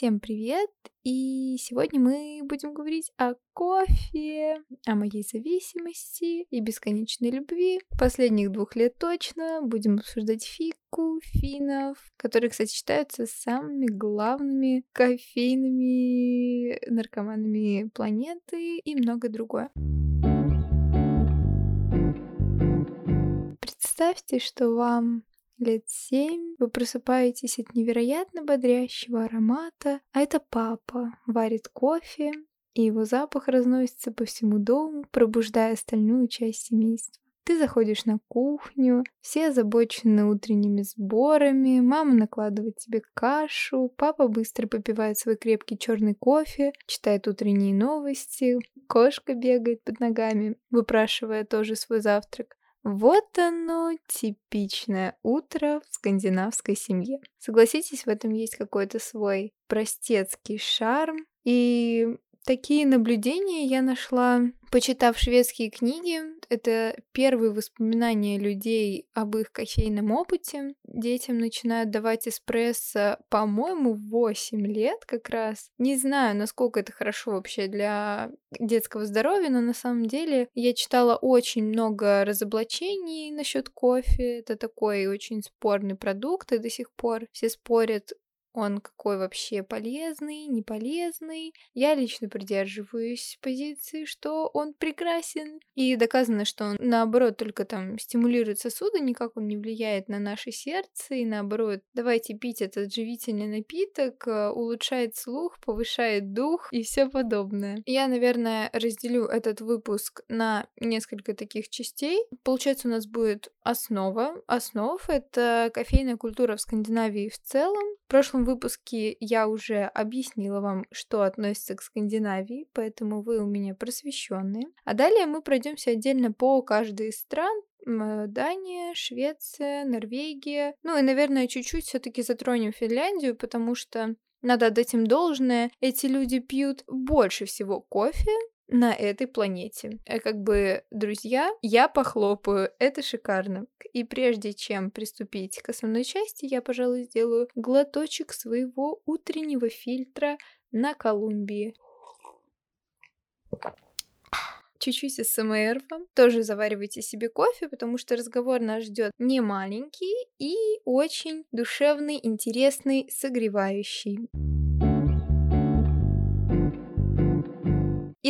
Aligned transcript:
Всем 0.00 0.18
привет! 0.18 0.70
И 1.04 1.58
сегодня 1.60 2.00
мы 2.00 2.40
будем 2.44 2.72
говорить 2.72 3.12
о 3.18 3.34
кофе, 3.52 4.64
о 4.86 4.94
моей 4.94 5.22
зависимости 5.22 6.44
и 6.44 6.60
бесконечной 6.62 7.28
любви. 7.28 7.82
Последних 7.98 8.50
двух 8.50 8.76
лет 8.76 8.96
точно 8.96 9.60
будем 9.60 9.96
обсуждать 9.96 10.42
фику, 10.42 11.20
финов, 11.22 11.98
которые, 12.16 12.48
кстати, 12.48 12.72
считаются 12.72 13.26
самыми 13.26 13.88
главными 13.88 14.86
кофейными 14.92 16.80
наркоманами 16.90 17.90
планеты 17.92 18.78
и 18.78 18.94
многое 18.94 19.30
другое. 19.30 19.70
Представьте, 23.60 24.38
что 24.38 24.70
вам 24.74 25.24
лет 25.60 25.84
семь, 25.86 26.54
вы 26.58 26.68
просыпаетесь 26.68 27.58
от 27.58 27.74
невероятно 27.74 28.42
бодрящего 28.42 29.24
аромата, 29.24 30.00
а 30.12 30.20
это 30.20 30.40
папа 30.40 31.12
варит 31.26 31.68
кофе, 31.68 32.32
и 32.74 32.82
его 32.82 33.04
запах 33.04 33.48
разносится 33.48 34.12
по 34.12 34.24
всему 34.24 34.58
дому, 34.58 35.04
пробуждая 35.10 35.74
остальную 35.74 36.28
часть 36.28 36.66
семейства. 36.66 37.20
Ты 37.44 37.58
заходишь 37.58 38.04
на 38.04 38.20
кухню, 38.28 39.02
все 39.20 39.48
озабочены 39.48 40.26
утренними 40.26 40.82
сборами, 40.82 41.80
мама 41.80 42.14
накладывает 42.14 42.76
тебе 42.76 43.02
кашу, 43.14 43.92
папа 43.96 44.28
быстро 44.28 44.68
попивает 44.68 45.18
свой 45.18 45.36
крепкий 45.36 45.76
черный 45.76 46.14
кофе, 46.14 46.72
читает 46.86 47.26
утренние 47.26 47.74
новости, 47.74 48.58
кошка 48.86 49.34
бегает 49.34 49.82
под 49.82 49.98
ногами, 49.98 50.56
выпрашивая 50.70 51.44
тоже 51.44 51.74
свой 51.74 52.00
завтрак. 52.00 52.56
Вот 52.82 53.38
оно, 53.38 53.92
типичное 54.06 55.16
утро 55.22 55.82
в 55.88 55.94
скандинавской 55.94 56.76
семье. 56.76 57.20
Согласитесь, 57.38 58.06
в 58.06 58.08
этом 58.08 58.32
есть 58.32 58.56
какой-то 58.56 58.98
свой 58.98 59.52
простецкий 59.68 60.58
шарм. 60.58 61.26
И 61.44 62.16
Такие 62.44 62.86
наблюдения 62.86 63.66
я 63.66 63.82
нашла, 63.82 64.40
почитав 64.70 65.18
шведские 65.18 65.70
книги. 65.70 66.20
Это 66.50 66.96
первые 67.12 67.52
воспоминания 67.52 68.36
людей 68.36 69.06
об 69.14 69.36
их 69.36 69.52
кофейном 69.52 70.10
опыте. 70.10 70.74
Детям 70.84 71.38
начинают 71.38 71.90
давать 71.90 72.26
эспрессо, 72.26 73.18
по-моему, 73.28 73.94
в 73.94 74.10
8 74.10 74.66
лет 74.66 75.04
как 75.06 75.28
раз. 75.28 75.70
Не 75.78 75.96
знаю, 75.96 76.36
насколько 76.36 76.80
это 76.80 76.90
хорошо 76.90 77.30
вообще 77.30 77.68
для 77.68 78.32
детского 78.58 79.06
здоровья, 79.06 79.48
но 79.48 79.60
на 79.60 79.74
самом 79.74 80.06
деле 80.06 80.48
я 80.54 80.74
читала 80.74 81.14
очень 81.14 81.64
много 81.64 82.24
разоблачений 82.24 83.30
насчет 83.30 83.68
кофе. 83.68 84.40
Это 84.40 84.56
такой 84.56 85.06
очень 85.06 85.42
спорный 85.42 85.94
продукт, 85.94 86.50
и 86.52 86.58
до 86.58 86.68
сих 86.68 86.92
пор 86.94 87.26
все 87.30 87.48
спорят, 87.48 88.12
он 88.52 88.80
какой 88.80 89.18
вообще 89.18 89.62
полезный, 89.62 90.46
не 90.46 90.62
полезный. 90.62 91.54
Я 91.74 91.94
лично 91.94 92.28
придерживаюсь 92.28 93.38
позиции, 93.40 94.04
что 94.04 94.46
он 94.52 94.74
прекрасен. 94.74 95.60
И 95.74 95.96
доказано, 95.96 96.44
что 96.44 96.64
он 96.64 96.76
наоборот 96.80 97.36
только 97.36 97.64
там 97.64 97.98
стимулирует 97.98 98.58
сосуды, 98.58 99.00
никак 99.00 99.36
он 99.36 99.46
не 99.46 99.56
влияет 99.56 100.08
на 100.08 100.18
наше 100.18 100.50
сердце. 100.50 101.14
И 101.14 101.24
наоборот, 101.24 101.80
давайте 101.94 102.34
пить 102.34 102.62
этот 102.62 102.92
живительный 102.92 103.46
напиток, 103.46 104.26
э, 104.26 104.50
улучшает 104.50 105.16
слух, 105.16 105.58
повышает 105.60 106.32
дух 106.32 106.68
и 106.72 106.82
все 106.82 107.08
подобное. 107.08 107.82
Я, 107.86 108.08
наверное, 108.08 108.70
разделю 108.72 109.24
этот 109.24 109.60
выпуск 109.60 110.22
на 110.28 110.66
несколько 110.80 111.34
таких 111.34 111.68
частей. 111.68 112.24
Получается, 112.42 112.88
у 112.88 112.90
нас 112.90 113.06
будет 113.06 113.52
основа. 113.62 114.42
Основ— 114.46 115.02
это 115.08 115.70
кофейная 115.72 116.16
культура 116.16 116.56
в 116.56 116.60
Скандинавии 116.60 117.28
в 117.28 117.38
целом. 117.38 117.96
В 118.06 118.10
прошлом 118.10 118.39
прошлом 118.40 118.44
выпуске 118.44 119.16
я 119.20 119.48
уже 119.48 119.84
объяснила 119.84 120.60
вам, 120.60 120.84
что 120.90 121.22
относится 121.22 121.74
к 121.74 121.82
Скандинавии, 121.82 122.68
поэтому 122.72 123.22
вы 123.22 123.38
у 123.38 123.46
меня 123.46 123.74
просвещенные. 123.74 124.66
А 124.84 124.94
далее 124.94 125.26
мы 125.26 125.42
пройдемся 125.42 125.90
отдельно 125.90 126.32
по 126.32 126.62
каждой 126.62 127.08
из 127.08 127.20
стран, 127.20 127.62
Дания, 127.86 128.94
Швеция, 128.94 129.84
Норвегия. 129.84 130.74
Ну 130.82 130.98
и, 130.98 131.02
наверное, 131.02 131.46
чуть-чуть 131.46 131.84
все-таки 131.84 132.22
затронем 132.22 132.72
Финляндию, 132.72 133.36
потому 133.36 133.74
что 133.74 134.14
надо 134.42 134.66
отдать 134.66 134.94
им 134.94 135.06
должное. 135.06 135.70
Эти 135.80 136.06
люди 136.06 136.40
пьют 136.40 136.84
больше 136.86 137.44
всего 137.44 137.80
кофе, 137.80 138.30
на 138.70 138.94
этой 138.94 139.26
планете. 139.26 139.98
А 140.06 140.18
как 140.18 140.36
бы, 140.36 140.84
друзья, 140.90 141.50
я 141.62 141.88
похлопаю, 141.88 142.70
это 142.78 143.02
шикарно. 143.02 143.66
И 143.92 144.04
прежде 144.04 144.52
чем 144.52 144.90
приступить 144.90 145.60
к 145.60 145.68
основной 145.68 146.04
части, 146.04 146.46
я, 146.46 146.62
пожалуй, 146.62 147.04
сделаю 147.04 147.48
глоточек 147.54 148.32
своего 148.32 149.02
утреннего 149.06 149.68
фильтра 149.68 150.38
на 150.70 150.94
Колумбии. 150.94 151.74
Чуть-чуть 154.78 155.26
СМР 155.26 155.82
вам. 155.90 156.06
Тоже 156.14 156.42
заваривайте 156.42 157.02
себе 157.02 157.28
кофе, 157.28 157.68
потому 157.68 157.98
что 157.98 158.16
разговор 158.16 158.60
нас 158.60 158.84
ждет 158.84 159.12
не 159.18 159.40
маленький 159.42 160.14
и 160.38 160.54
очень 160.86 161.44
душевный, 161.52 162.18
интересный, 162.22 163.06
согревающий. 163.10 164.30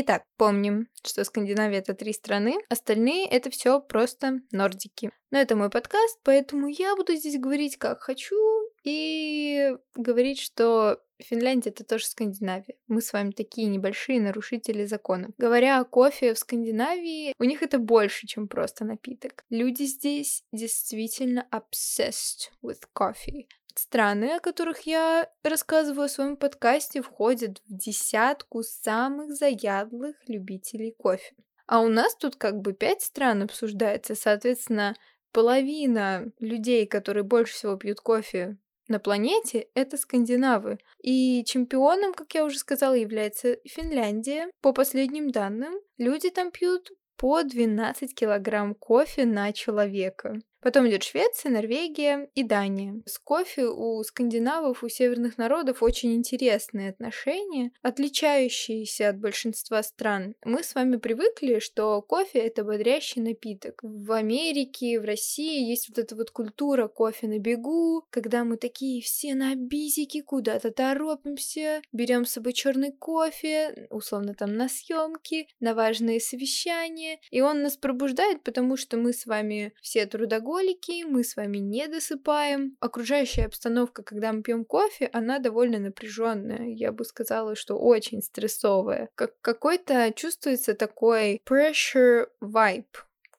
Итак, 0.02 0.24
помним, 0.38 0.88
что 1.04 1.24
Скандинавия 1.24 1.80
это 1.80 1.92
три 1.92 2.14
страны, 2.14 2.54
остальные 2.70 3.26
это 3.26 3.50
все 3.50 3.80
просто 3.82 4.40
нордики. 4.50 5.10
Но 5.30 5.38
это 5.38 5.54
мой 5.54 5.70
подкаст, 5.70 6.18
поэтому 6.24 6.66
я 6.66 6.96
буду 6.96 7.14
здесь 7.14 7.38
говорить 7.38 7.76
как 7.76 8.02
хочу 8.02 8.36
и 8.82 9.76
говорить, 9.94 10.40
что 10.40 11.00
Финляндия 11.18 11.70
это 11.70 11.84
тоже 11.84 12.06
Скандинавия. 12.06 12.76
Мы 12.88 13.00
с 13.00 13.12
вами 13.12 13.30
такие 13.30 13.68
небольшие 13.68 14.20
нарушители 14.20 14.86
законов. 14.86 15.32
Говоря 15.38 15.80
о 15.80 15.84
кофе 15.84 16.34
в 16.34 16.38
Скандинавии, 16.38 17.34
у 17.38 17.44
них 17.44 17.62
это 17.62 17.78
больше, 17.78 18.26
чем 18.26 18.48
просто 18.48 18.84
напиток. 18.84 19.44
Люди 19.50 19.84
здесь 19.84 20.42
действительно 20.50 21.46
obsessed 21.52 22.50
with 22.62 22.80
coffee. 22.94 23.46
Страны, 23.76 24.36
о 24.36 24.40
которых 24.40 24.80
я 24.80 25.30
рассказываю 25.44 26.08
в 26.08 26.12
своем 26.12 26.36
подкасте, 26.36 27.02
входят 27.02 27.62
в 27.66 27.76
десятку 27.76 28.62
самых 28.62 29.34
заядлых 29.34 30.16
любителей 30.26 30.92
кофе. 30.98 31.34
А 31.66 31.80
у 31.80 31.88
нас 31.88 32.16
тут 32.16 32.34
как 32.34 32.60
бы 32.60 32.72
пять 32.72 33.02
стран 33.02 33.42
обсуждается, 33.42 34.16
соответственно, 34.16 34.96
половина 35.32 36.32
людей, 36.38 36.86
которые 36.86 37.24
больше 37.24 37.54
всего 37.54 37.76
пьют 37.76 38.00
кофе 38.00 38.58
на 38.88 38.98
планете, 38.98 39.68
это 39.74 39.96
скандинавы. 39.96 40.78
И 41.02 41.44
чемпионом, 41.44 42.12
как 42.12 42.34
я 42.34 42.44
уже 42.44 42.58
сказала, 42.58 42.94
является 42.94 43.56
Финляндия. 43.64 44.50
По 44.60 44.72
последним 44.72 45.30
данным, 45.30 45.74
люди 45.96 46.30
там 46.30 46.50
пьют 46.50 46.90
по 47.16 47.42
12 47.42 48.14
килограмм 48.14 48.74
кофе 48.74 49.26
на 49.26 49.52
человека. 49.52 50.40
Потом 50.60 50.88
идет 50.88 51.02
Швеция, 51.02 51.50
Норвегия 51.50 52.28
и 52.34 52.42
Дания. 52.42 53.02
С 53.06 53.18
кофе 53.18 53.66
у 53.66 54.02
скандинавов, 54.02 54.84
у 54.84 54.88
северных 54.88 55.38
народов 55.38 55.82
очень 55.82 56.14
интересные 56.14 56.90
отношения, 56.90 57.72
отличающиеся 57.82 59.08
от 59.08 59.18
большинства 59.18 59.82
стран. 59.82 60.34
Мы 60.44 60.62
с 60.62 60.74
вами 60.74 60.96
привыкли, 60.96 61.60
что 61.60 62.02
кофе 62.02 62.40
это 62.40 62.62
бодрящий 62.62 63.22
напиток. 63.22 63.80
В 63.82 64.12
Америке, 64.12 65.00
в 65.00 65.04
России 65.04 65.66
есть 65.66 65.88
вот 65.88 65.98
эта 65.98 66.14
вот 66.14 66.30
культура 66.30 66.88
кофе 66.88 67.26
на 67.26 67.38
бегу, 67.38 68.04
когда 68.10 68.44
мы 68.44 68.58
такие 68.58 69.00
все 69.02 69.34
на 69.34 69.54
бизике 69.54 70.22
куда-то 70.22 70.70
торопимся, 70.70 71.80
берем 71.92 72.26
с 72.26 72.32
собой 72.32 72.52
черный 72.52 72.92
кофе, 72.92 73.86
условно 73.90 74.34
там 74.34 74.54
на 74.56 74.68
съемки, 74.68 75.48
на 75.58 75.74
важные 75.74 76.20
совещания, 76.20 77.18
и 77.30 77.40
он 77.40 77.62
нас 77.62 77.78
пробуждает, 77.78 78.42
потому 78.42 78.76
что 78.76 78.98
мы 78.98 79.14
с 79.14 79.24
вами 79.24 79.72
все 79.80 80.04
трудоголики, 80.04 80.49
алкоголики, 80.50 81.04
мы 81.04 81.22
с 81.22 81.36
вами 81.36 81.58
не 81.58 81.86
досыпаем. 81.88 82.76
Окружающая 82.80 83.46
обстановка, 83.46 84.02
когда 84.02 84.32
мы 84.32 84.42
пьем 84.42 84.64
кофе, 84.64 85.08
она 85.12 85.38
довольно 85.38 85.78
напряженная. 85.78 86.68
Я 86.68 86.92
бы 86.92 87.04
сказала, 87.04 87.54
что 87.54 87.76
очень 87.76 88.22
стрессовая. 88.22 89.08
Как 89.14 89.40
какой-то 89.40 90.12
чувствуется 90.14 90.74
такой 90.74 91.40
pressure 91.48 92.26
vibe 92.42 92.86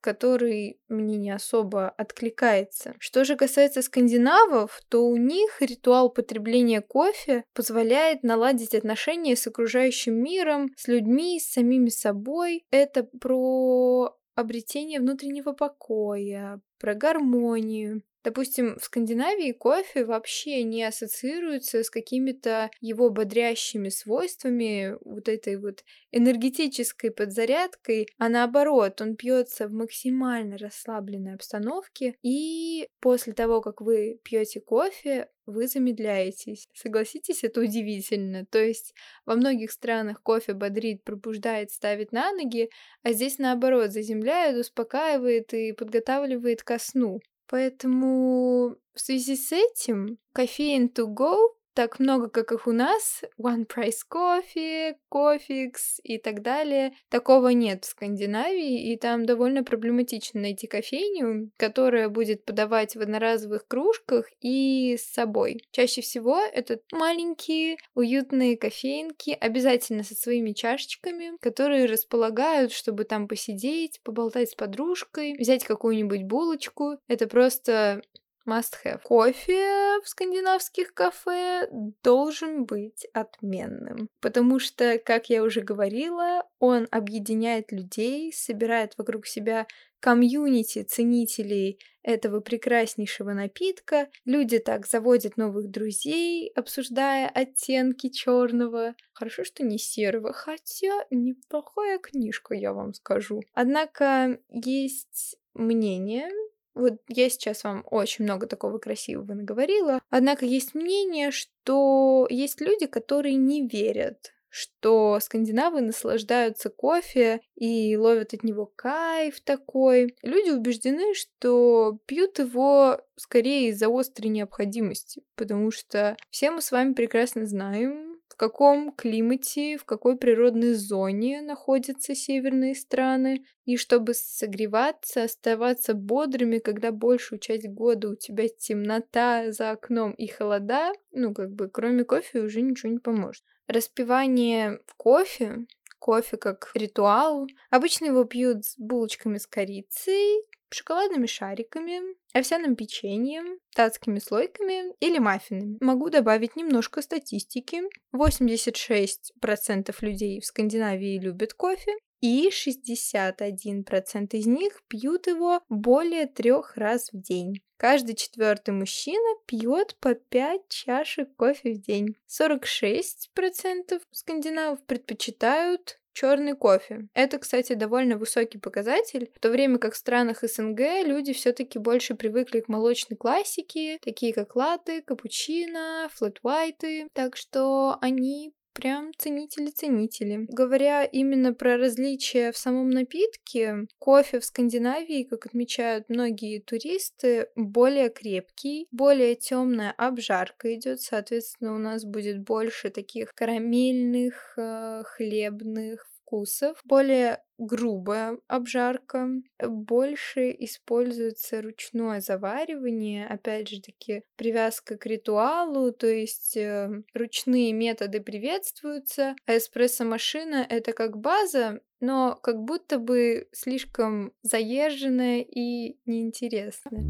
который 0.04 0.80
мне 0.90 1.16
не 1.18 1.30
особо 1.30 1.90
откликается. 1.90 2.96
Что 2.98 3.24
же 3.24 3.36
касается 3.36 3.84
скандинавов, 3.84 4.82
то 4.90 5.06
у 5.06 5.16
них 5.16 5.62
ритуал 5.62 6.10
потребления 6.10 6.82
кофе 6.82 7.44
позволяет 7.54 8.24
наладить 8.24 8.74
отношения 8.74 9.36
с 9.36 9.46
окружающим 9.46 10.16
миром, 10.16 10.72
с 10.76 10.88
людьми, 10.88 11.40
с 11.40 11.52
самими 11.52 11.90
собой. 11.90 12.66
Это 12.72 13.04
про 13.04 14.18
обретение 14.36 15.00
внутреннего 15.00 15.54
покоя, 15.54 16.62
про 16.80 16.96
гармонию. 16.96 18.04
Допустим, 18.24 18.78
в 18.78 18.84
Скандинавии 18.84 19.52
кофе 19.52 20.06
вообще 20.06 20.64
не 20.64 20.84
ассоциируется 20.84 21.84
с 21.84 21.90
какими-то 21.90 22.70
его 22.80 23.10
бодрящими 23.10 23.90
свойствами, 23.90 24.96
вот 25.04 25.28
этой 25.28 25.58
вот 25.58 25.84
энергетической 26.12 27.10
подзарядкой, 27.10 28.08
а 28.20 28.30
наоборот, 28.30 29.02
он 29.02 29.16
пьется 29.16 29.68
в 29.68 29.72
максимально 29.72 30.58
расслабленной 30.60 31.34
обстановке, 31.34 32.16
и 32.22 32.88
после 33.00 33.34
того, 33.34 33.60
как 33.62 33.82
вы 33.82 34.20
пьете 34.24 34.60
кофе, 34.60 35.30
вы 35.52 35.68
замедляетесь. 35.68 36.68
Согласитесь, 36.74 37.44
это 37.44 37.62
удивительно. 37.62 38.46
То 38.46 38.60
есть 38.60 38.94
во 39.26 39.36
многих 39.36 39.72
странах 39.72 40.22
кофе 40.24 40.54
бодрит, 40.54 41.04
пробуждает, 41.04 41.72
ставит 41.72 42.12
на 42.12 42.32
ноги, 42.32 42.70
а 43.04 43.12
здесь 43.12 43.38
наоборот 43.38 43.92
заземляет, 43.92 44.58
успокаивает 44.58 45.54
и 45.54 45.74
подготавливает 45.74 46.64
ко 46.64 46.80
сну. 46.80 47.20
Поэтому 47.48 48.78
в 48.94 49.00
связи 49.00 49.36
с 49.36 49.52
этим 49.52 50.18
кофеин 50.34 50.88
to 50.88 51.06
go 51.14 51.38
так 51.74 52.00
много, 52.00 52.30
как 52.30 52.52
их 52.52 52.68
у 52.68 52.72
нас, 52.72 53.24
One 53.40 53.66
Price 53.68 54.02
Coffee, 54.10 54.96
Coffex 55.12 56.00
и 56.04 56.18
так 56.18 56.42
далее, 56.42 56.94
такого 57.10 57.50
нет 57.50 57.86
в 57.86 57.88
Скандинавии, 57.88 58.92
и 58.92 58.98
там 58.98 59.26
довольно 59.26 59.64
проблематично 59.64 60.42
найти 60.42 60.68
кофейню, 60.68 61.52
которая 61.58 62.10
будет 62.10 62.46
подавать 62.46 62.96
в 62.96 63.02
одноразовых 63.02 63.68
кружках 63.68 64.26
и 64.42 64.98
с 64.98 65.14
собой. 65.14 65.64
Чаще 65.72 66.02
всего 66.02 66.40
это 66.40 66.80
маленькие, 66.92 67.78
уютные 67.96 68.58
кофейнки, 68.58 69.32
обязательно 69.32 70.04
со 70.04 70.16
своими 70.16 70.52
чашечками, 70.52 71.38
которые 71.42 71.86
располагают, 71.86 72.72
чтобы 72.72 73.04
там 73.04 73.28
посидеть, 73.28 74.02
поболтать 74.04 74.50
с 74.50 74.56
подружкой, 74.56 75.36
взять 75.38 75.64
какую-нибудь 75.64 76.24
булочку. 76.24 76.98
Это 77.08 77.28
просто 77.28 78.02
Must 78.48 78.74
have. 78.84 79.02
Кофе 79.04 80.00
в 80.04 80.08
скандинавских 80.08 80.94
кафе 80.94 81.70
должен 82.04 82.66
быть 82.66 83.06
отменным, 83.14 84.10
потому 84.20 84.60
что, 84.60 84.98
как 84.98 85.30
я 85.30 85.44
уже 85.44 85.62
говорила, 85.62 86.44
он 86.60 86.88
объединяет 86.92 87.72
людей, 87.72 88.34
собирает 88.34 88.98
вокруг 88.98 89.28
себя 89.28 89.68
комьюнити 90.02 90.82
ценителей 90.84 91.80
этого 92.02 92.40
прекраснейшего 92.40 93.34
напитка. 93.34 94.10
Люди 94.26 94.58
так 94.58 94.88
заводят 94.88 95.38
новых 95.38 95.70
друзей, 95.70 96.52
обсуждая 96.56 97.30
оттенки 97.30 98.10
черного. 98.10 98.96
Хорошо, 99.14 99.44
что 99.44 99.64
не 99.64 99.78
серого, 99.78 100.34
хотя 100.34 101.06
неплохая 101.12 102.00
книжка, 102.00 102.56
я 102.56 102.74
вам 102.74 102.96
скажу. 102.96 103.42
Однако 103.54 104.40
есть 104.50 105.38
мнение, 105.54 106.30
вот 106.74 106.96
я 107.08 107.30
сейчас 107.30 107.64
вам 107.64 107.86
очень 107.90 108.26
много 108.26 108.48
такого 108.48 108.78
красивого 108.78 109.34
наговорила. 109.34 110.02
Однако 110.10 110.46
есть 110.46 110.74
мнение, 110.74 111.32
что 111.32 112.28
есть 112.30 112.62
люди, 112.62 112.88
которые 112.88 113.36
не 113.36 113.68
верят 113.68 114.32
что 114.52 115.18
скандинавы 115.22 115.80
наслаждаются 115.80 116.70
кофе 116.70 117.40
и 117.56 117.96
ловят 117.96 118.34
от 118.34 118.44
него 118.44 118.66
кайф 118.66 119.40
такой. 119.40 120.14
Люди 120.22 120.50
убеждены, 120.50 121.14
что 121.16 122.00
пьют 122.06 122.38
его 122.38 123.00
скорее 123.16 123.70
из-за 123.70 123.88
острой 123.88 124.30
необходимости, 124.30 125.24
потому 125.36 125.72
что 125.72 126.18
все 126.30 126.52
мы 126.52 126.62
с 126.62 126.72
вами 126.72 126.94
прекрасно 126.94 127.46
знаем, 127.46 128.11
в 128.32 128.38
каком 128.38 128.94
климате, 128.94 129.78
в 129.78 129.84
какой 129.84 130.18
природной 130.18 130.74
зоне 130.74 131.42
находятся 131.42 132.16
северные 132.16 132.76
страны. 132.76 133.44
И 133.66 133.76
чтобы 133.76 134.14
согреваться, 134.14 135.24
оставаться 135.24 135.94
бодрыми, 135.94 136.60
когда 136.60 136.94
большую 136.94 137.40
часть 137.40 137.68
года 137.68 138.12
у 138.12 138.16
тебя 138.16 138.48
темнота 138.48 139.52
за 139.52 139.72
окном 139.72 140.14
и 140.14 140.28
холода, 140.28 140.94
ну, 141.12 141.34
как 141.34 141.52
бы, 141.52 141.68
кроме 141.68 142.06
кофе 142.06 142.40
уже 142.40 142.62
ничего 142.62 142.94
не 142.94 143.00
поможет. 143.00 143.44
Распивание 143.68 144.80
кофе 144.96 145.66
кофе 146.00 146.38
как 146.38 146.72
ритуал. 146.74 147.48
Обычно 147.70 148.06
его 148.06 148.24
пьют 148.24 148.66
с 148.66 148.76
булочками 148.78 149.38
с 149.38 149.46
корицей, 149.46 150.42
шоколадными 150.74 151.26
шариками, 151.26 152.02
овсяным 152.34 152.76
печеньем, 152.76 153.60
татскими 153.76 154.20
слойками 154.20 154.94
или 155.00 155.20
маффинами. 155.20 155.78
Могу 155.82 156.10
добавить 156.10 156.56
немножко 156.56 157.02
статистики. 157.02 157.82
86% 158.16 159.96
людей 160.02 160.40
в 160.40 160.46
Скандинавии 160.46 161.20
любят 161.20 161.54
кофе, 161.54 161.92
и 162.22 162.50
61% 162.50 164.34
из 164.34 164.46
них 164.46 164.84
пьют 164.88 165.28
его 165.28 165.62
более 165.70 166.28
трех 166.28 166.78
раз 166.78 167.10
в 167.12 167.20
день. 167.20 167.62
Каждый 167.78 168.16
четвертый 168.16 168.76
мужчина 168.76 169.36
пьет 169.48 169.98
по 170.00 170.14
5 170.14 170.70
чашек 170.70 171.36
кофе 171.36 171.74
в 171.74 171.82
день. 171.82 172.16
46% 172.30 174.02
скандинавов 174.12 174.86
предпочитают 174.86 176.00
черный 176.14 176.56
кофе. 176.56 177.08
Это, 177.14 177.38
кстати, 177.40 177.74
довольно 177.74 178.18
высокий 178.18 178.58
показатель, 178.58 179.32
в 179.36 179.40
то 179.40 179.50
время 179.50 179.78
как 179.78 179.94
в 179.94 179.98
странах 179.98 180.44
СНГ 180.44 180.80
люди 181.06 181.34
все-таки 181.34 181.80
больше 181.80 182.16
привыкли 182.16 182.60
к 182.62 182.68
молочной 182.68 183.18
классике, 183.18 183.98
такие 184.02 184.34
как 184.34 184.56
латте, 184.56 185.02
капучино, 185.02 186.10
флэт-вайты, 186.14 187.08
так 187.14 187.36
что 187.36 187.98
они 188.02 188.54
Прям 188.74 189.12
ценители-ценители. 189.18 190.46
Говоря 190.48 191.04
именно 191.04 191.54
про 191.54 191.78
различия 191.78 192.52
в 192.54 192.58
самом 192.58 192.90
напитке, 192.90 193.86
кофе 194.00 194.40
в 194.40 194.46
Скандинавии, 194.46 195.24
как 195.24 195.46
отмечают 195.46 196.08
многие 196.08 196.60
туристы, 196.60 197.48
более 197.56 198.10
крепкий, 198.10 198.88
более 198.92 199.36
темная 199.36 199.94
обжарка 199.98 200.74
идет, 200.74 201.02
соответственно, 201.02 201.76
у 201.76 201.80
нас 201.80 202.06
будет 202.06 202.42
больше 202.42 202.90
таких 202.90 203.34
карамельных, 203.34 204.54
э, 204.58 205.04
хлебных, 205.06 206.08
вкусов, 206.32 206.80
более 206.86 207.44
грубая 207.58 208.38
обжарка, 208.48 209.28
больше 209.62 210.56
используется 210.60 211.62
ручное 211.62 212.22
заваривание, 212.22 213.28
опять 213.28 213.68
же 213.68 213.82
таки 213.82 214.24
привязка 214.38 214.98
к 214.98 215.06
ритуалу, 215.06 215.92
то 215.92 216.08
есть 216.08 216.56
э, 216.56 216.90
ручные 217.14 217.74
методы 217.74 218.22
приветствуются, 218.22 219.36
а 219.46 219.58
эспрессо-машина 219.58 220.66
это 220.68 220.94
как 220.94 221.18
база, 221.18 221.82
но 222.00 222.40
как 222.42 222.58
будто 222.64 222.98
бы 222.98 223.50
слишком 223.52 224.34
заезженная 224.42 225.42
и 225.42 225.98
неинтересная. 226.06 227.06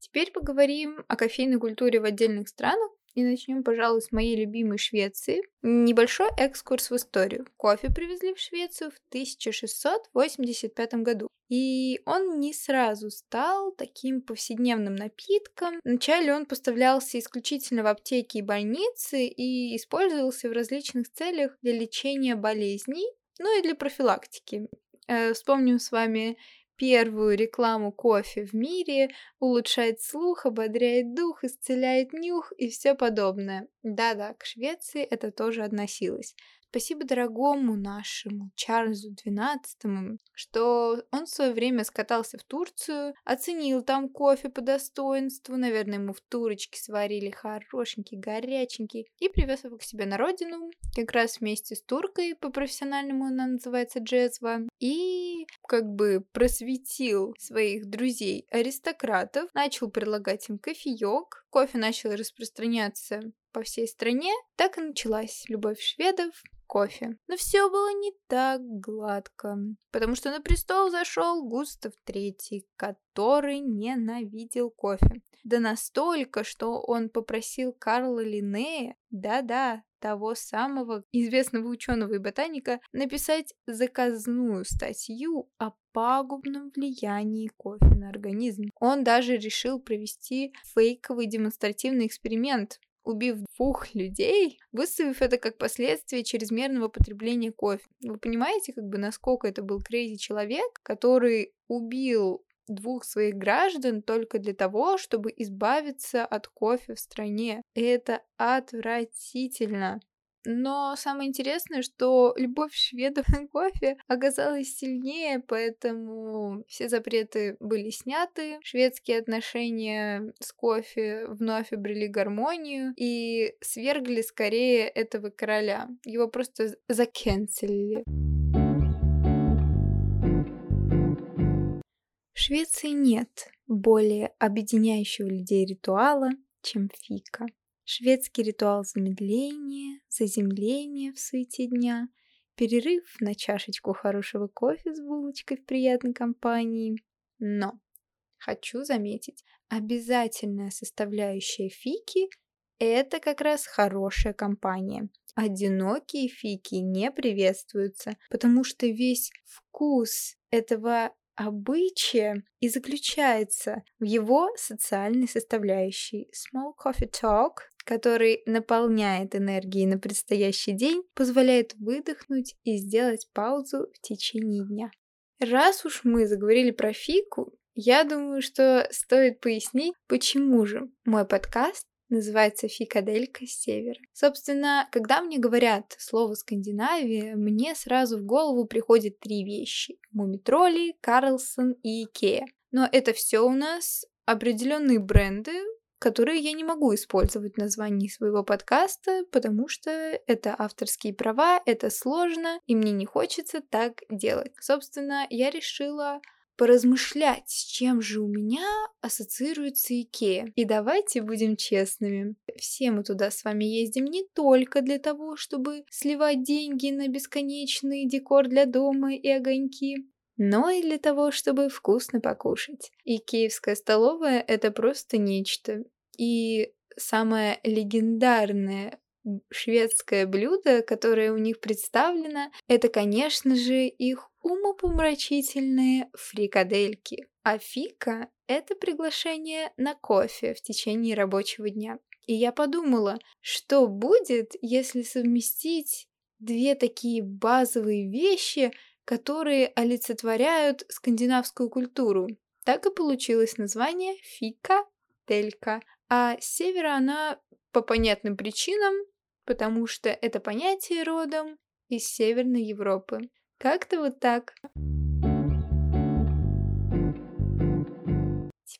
Теперь 0.00 0.32
поговорим 0.32 1.04
о 1.08 1.16
кофейной 1.16 1.58
культуре 1.58 2.00
в 2.00 2.04
отдельных 2.04 2.48
странах. 2.48 2.95
И 3.16 3.24
начнем, 3.24 3.64
пожалуй, 3.64 4.02
с 4.02 4.12
моей 4.12 4.36
любимой 4.36 4.76
Швеции. 4.76 5.40
Небольшой 5.62 6.28
экскурс 6.36 6.90
в 6.90 6.96
историю. 6.96 7.46
Кофе 7.56 7.88
привезли 7.90 8.34
в 8.34 8.38
Швецию 8.38 8.90
в 8.90 9.00
1685 9.08 10.94
году. 10.96 11.28
И 11.48 12.02
он 12.04 12.38
не 12.40 12.52
сразу 12.52 13.10
стал 13.10 13.72
таким 13.72 14.20
повседневным 14.20 14.94
напитком. 14.94 15.80
Вначале 15.82 16.34
он 16.34 16.44
поставлялся 16.44 17.18
исключительно 17.18 17.84
в 17.84 17.86
аптеки 17.86 18.36
и 18.38 18.42
больницы 18.42 19.24
и 19.26 19.74
использовался 19.76 20.50
в 20.50 20.52
различных 20.52 21.10
целях 21.10 21.56
для 21.62 21.72
лечения 21.72 22.36
болезней, 22.36 23.06
ну 23.38 23.58
и 23.58 23.62
для 23.62 23.74
профилактики. 23.74 24.68
Э, 25.08 25.32
вспомним 25.32 25.78
с 25.78 25.90
вами 25.90 26.36
первую 26.76 27.36
рекламу 27.36 27.92
кофе 27.92 28.44
в 28.46 28.52
мире, 28.54 29.10
улучшает 29.38 30.00
слух, 30.00 30.46
ободряет 30.46 31.14
дух, 31.14 31.44
исцеляет 31.44 32.12
нюх 32.12 32.52
и 32.56 32.68
все 32.70 32.94
подобное. 32.94 33.68
Да-да, 33.82 34.34
к 34.34 34.44
Швеции 34.44 35.02
это 35.02 35.30
тоже 35.30 35.62
относилось. 35.62 36.34
Спасибо 36.70 37.04
дорогому 37.04 37.74
нашему 37.76 38.50
Чарльзу 38.54 39.12
XII, 39.12 40.18
что 40.34 41.02
он 41.10 41.24
в 41.24 41.28
свое 41.28 41.52
время 41.52 41.84
скатался 41.84 42.36
в 42.38 42.44
Турцию, 42.44 43.14
оценил 43.24 43.82
там 43.82 44.08
кофе 44.08 44.50
по 44.50 44.60
достоинству, 44.60 45.56
наверное, 45.56 45.98
ему 45.98 46.12
в 46.12 46.20
турочке 46.20 46.78
сварили 46.78 47.30
хорошенький, 47.30 48.16
горяченький, 48.16 49.06
и 49.18 49.28
привез 49.28 49.64
его 49.64 49.78
к 49.78 49.82
себе 49.82 50.04
на 50.06 50.18
родину, 50.18 50.70
как 50.94 51.12
раз 51.12 51.40
вместе 51.40 51.76
с 51.76 51.82
туркой, 51.82 52.34
по-профессиональному 52.34 53.26
она 53.26 53.46
называется 53.46 54.00
джезва, 54.00 54.60
и 54.78 55.46
как 55.66 55.86
бы 55.86 56.26
просветил 56.32 57.34
своих 57.38 57.86
друзей-аристократов, 57.88 59.48
начал 59.54 59.90
предлагать 59.90 60.48
им 60.48 60.58
кофеек, 60.58 61.46
кофе 61.48 61.78
начал 61.78 62.10
распространяться 62.12 63.20
по 63.52 63.62
всей 63.62 63.88
стране, 63.88 64.32
так 64.56 64.76
и 64.76 64.82
началась 64.82 65.44
любовь 65.48 65.80
шведов 65.80 66.34
кофе. 66.66 67.16
Но 67.28 67.36
все 67.36 67.70
было 67.70 67.92
не 67.94 68.12
так 68.26 68.60
гладко, 68.62 69.58
потому 69.90 70.14
что 70.14 70.30
на 70.30 70.40
престол 70.40 70.90
зашел 70.90 71.46
Густав 71.48 71.92
III, 72.06 72.62
который 72.76 73.60
ненавидел 73.60 74.70
кофе. 74.70 75.22
Да 75.44 75.60
настолько, 75.60 76.42
что 76.44 76.80
он 76.80 77.08
попросил 77.08 77.72
Карла 77.72 78.20
Линнея, 78.20 78.96
да-да, 79.10 79.84
того 80.00 80.34
самого 80.34 81.04
известного 81.12 81.68
ученого 81.68 82.14
и 82.14 82.18
ботаника, 82.18 82.80
написать 82.92 83.54
заказную 83.66 84.64
статью 84.64 85.50
о 85.58 85.72
пагубном 85.92 86.70
влиянии 86.74 87.48
кофе 87.56 87.86
на 87.86 88.10
организм. 88.10 88.70
Он 88.78 89.04
даже 89.04 89.36
решил 89.36 89.80
провести 89.80 90.52
фейковый 90.74 91.26
демонстративный 91.26 92.06
эксперимент, 92.06 92.78
убив 93.06 93.38
двух 93.56 93.94
людей, 93.94 94.58
выставив 94.72 95.22
это 95.22 95.38
как 95.38 95.58
последствие 95.58 96.24
чрезмерного 96.24 96.88
потребления 96.88 97.52
кофе. 97.52 97.84
Вы 98.02 98.18
понимаете, 98.18 98.72
как 98.72 98.84
бы, 98.84 98.98
насколько 98.98 99.46
это 99.48 99.62
был 99.62 99.80
крейзи 99.80 100.16
человек, 100.16 100.80
который 100.82 101.52
убил 101.68 102.44
двух 102.68 103.04
своих 103.04 103.36
граждан 103.36 104.02
только 104.02 104.38
для 104.38 104.52
того, 104.52 104.98
чтобы 104.98 105.32
избавиться 105.36 106.26
от 106.26 106.48
кофе 106.48 106.94
в 106.94 107.00
стране. 107.00 107.62
Это 107.74 108.22
отвратительно. 108.36 110.00
Но 110.48 110.94
самое 110.96 111.28
интересное, 111.28 111.82
что 111.82 112.32
любовь 112.36 112.72
шведов 112.72 113.26
к 113.26 113.50
кофе 113.50 113.96
оказалась 114.06 114.76
сильнее, 114.76 115.40
поэтому 115.40 116.62
все 116.68 116.88
запреты 116.88 117.56
были 117.58 117.90
сняты, 117.90 118.60
шведские 118.62 119.18
отношения 119.18 120.32
с 120.38 120.52
кофе 120.52 121.26
вновь 121.26 121.72
обрели 121.72 122.06
гармонию 122.06 122.94
и 122.96 123.56
свергли 123.60 124.22
скорее 124.22 124.86
этого 124.86 125.30
короля. 125.30 125.88
Его 126.04 126.28
просто 126.28 126.76
закенселили. 126.86 128.04
В 132.32 132.38
Швеции 132.38 132.90
нет 132.90 133.50
более 133.66 134.28
объединяющего 134.38 135.26
людей 135.26 135.66
ритуала, 135.66 136.30
чем 136.62 136.88
фика. 136.94 137.46
Шведский 137.88 138.42
ритуал 138.42 138.82
замедления, 138.82 140.00
заземления 140.08 141.12
в 141.12 141.20
суете 141.20 141.68
дня, 141.68 142.08
перерыв 142.56 143.04
на 143.20 143.36
чашечку 143.36 143.92
хорошего 143.92 144.48
кофе 144.48 144.92
с 144.92 145.00
булочкой 145.00 145.58
в 145.58 145.64
приятной 145.64 146.12
компании. 146.12 146.96
Но, 147.38 147.78
хочу 148.38 148.82
заметить, 148.82 149.44
обязательная 149.68 150.70
составляющая 150.70 151.68
фики– 151.68 152.28
это 152.80 153.20
как 153.20 153.40
раз 153.40 153.66
хорошая 153.66 154.32
компания. 154.32 155.08
Одинокие 155.36 156.26
фики 156.26 156.74
не 156.74 157.12
приветствуются, 157.12 158.16
потому 158.30 158.64
что 158.64 158.88
весь 158.88 159.30
вкус 159.44 160.36
этого 160.50 161.14
обычая 161.36 162.42
и 162.58 162.68
заключается 162.68 163.84
в 164.00 164.04
его 164.04 164.48
социальной 164.56 165.28
составляющей. 165.28 166.28
Small 166.32 166.72
Coffee 166.76 167.08
Talk 167.08 167.75
который 167.86 168.42
наполняет 168.44 169.34
энергией 169.34 169.86
на 169.86 169.98
предстоящий 169.98 170.72
день, 170.72 171.02
позволяет 171.14 171.74
выдохнуть 171.76 172.56
и 172.64 172.76
сделать 172.76 173.28
паузу 173.32 173.86
в 173.94 174.00
течение 174.00 174.66
дня. 174.66 174.90
Раз 175.38 175.84
уж 175.86 176.02
мы 176.04 176.26
заговорили 176.26 176.72
про 176.72 176.92
фику, 176.92 177.52
я 177.74 178.04
думаю, 178.04 178.40
что 178.40 178.88
стоит 178.90 179.40
пояснить, 179.40 179.94
почему 180.08 180.64
же 180.64 180.88
мой 181.04 181.26
подкаст 181.26 181.86
называется 182.08 182.68
«Фикаделька 182.68 183.46
с 183.46 183.50
севера». 183.50 184.00
Собственно, 184.12 184.88
когда 184.92 185.20
мне 185.20 185.38
говорят 185.38 185.94
слово 185.98 186.34
«Скандинавия», 186.34 187.36
мне 187.36 187.74
сразу 187.74 188.18
в 188.18 188.24
голову 188.24 188.66
приходят 188.66 189.20
три 189.20 189.44
вещи. 189.44 189.98
Мумитроли, 190.12 190.94
Карлсон 191.00 191.72
и 191.82 192.04
Икея. 192.04 192.46
Но 192.70 192.88
это 192.90 193.12
все 193.12 193.40
у 193.40 193.52
нас 193.52 194.06
определенные 194.24 194.98
бренды, 194.98 195.52
которые 195.98 196.40
я 196.40 196.52
не 196.52 196.64
могу 196.64 196.94
использовать 196.94 197.54
в 197.54 197.58
названии 197.58 198.08
своего 198.08 198.42
подкаста, 198.42 199.24
потому 199.32 199.68
что 199.68 199.90
это 199.90 200.54
авторские 200.58 201.14
права, 201.14 201.60
это 201.66 201.90
сложно, 201.90 202.60
и 202.66 202.74
мне 202.74 202.92
не 202.92 203.06
хочется 203.06 203.60
так 203.60 204.02
делать. 204.10 204.52
Собственно, 204.60 205.26
я 205.30 205.50
решила 205.50 206.20
поразмышлять, 206.56 207.48
с 207.50 207.64
чем 207.64 208.00
же 208.00 208.20
у 208.20 208.28
меня 208.28 208.66
ассоциируется 209.00 210.00
Икея. 210.00 210.52
И 210.54 210.64
давайте 210.64 211.22
будем 211.22 211.56
честными. 211.56 212.34
Все 212.56 212.90
мы 212.90 213.04
туда 213.04 213.30
с 213.30 213.44
вами 213.44 213.64
ездим 213.64 214.06
не 214.06 214.24
только 214.34 214.80
для 214.80 214.98
того, 214.98 215.36
чтобы 215.36 215.84
сливать 215.90 216.42
деньги 216.42 216.90
на 216.90 217.08
бесконечный 217.08 218.06
декор 218.08 218.48
для 218.48 218.64
дома 218.64 219.14
и 219.14 219.28
огоньки 219.28 220.06
но 220.36 220.70
и 220.70 220.82
для 220.82 220.98
того, 220.98 221.30
чтобы 221.30 221.68
вкусно 221.68 222.20
покушать. 222.20 222.92
И 223.04 223.18
икеевская 223.18 223.74
столовая— 223.74 224.40
это 224.46 224.70
просто 224.70 225.18
нечто. 225.18 225.84
И 226.18 226.72
самое 226.96 227.60
легендарное 227.62 228.98
шведское 229.50 230.26
блюдо, 230.26 230.82
которое 230.82 231.32
у 231.32 231.36
них 231.36 231.60
представлено, 231.60 232.50
это, 232.68 232.88
конечно 232.88 233.56
же, 233.56 233.86
их 233.86 234.30
умопомрачительные 234.40 236.08
фрикадельки. 236.14 237.26
А 237.42 237.58
фика— 237.58 238.28
это 238.46 238.76
приглашение 238.76 239.72
на 239.76 239.94
кофе 239.94 240.54
в 240.54 240.62
течение 240.62 241.14
рабочего 241.14 241.68
дня. 241.68 241.98
И 242.26 242.34
я 242.34 242.52
подумала, 242.52 243.18
что 243.40 243.86
будет, 243.86 244.52
если 244.60 245.02
совместить 245.02 246.08
две 246.38 246.74
такие 246.74 247.22
базовые 247.22 248.10
вещи, 248.10 248.72
которые 249.06 249.68
олицетворяют 249.68 250.84
скандинавскую 250.88 251.70
культуру. 251.70 252.28
Так 252.64 252.84
и 252.84 252.90
получилось 252.90 253.56
название 253.56 254.16
фика-телька. 254.22 255.80
А 256.08 256.36
с 256.38 256.44
севера 256.44 256.96
она 256.96 257.38
по 257.70 257.80
понятным 257.80 258.36
причинам, 258.36 258.94
потому 259.44 259.86
что 259.86 260.10
это 260.10 260.40
понятие 260.40 261.04
родом 261.04 261.56
из 261.88 262.08
Северной 262.08 262.64
Европы. 262.64 263.30
Как-то 263.58 264.00
вот 264.00 264.18
так. 264.18 264.54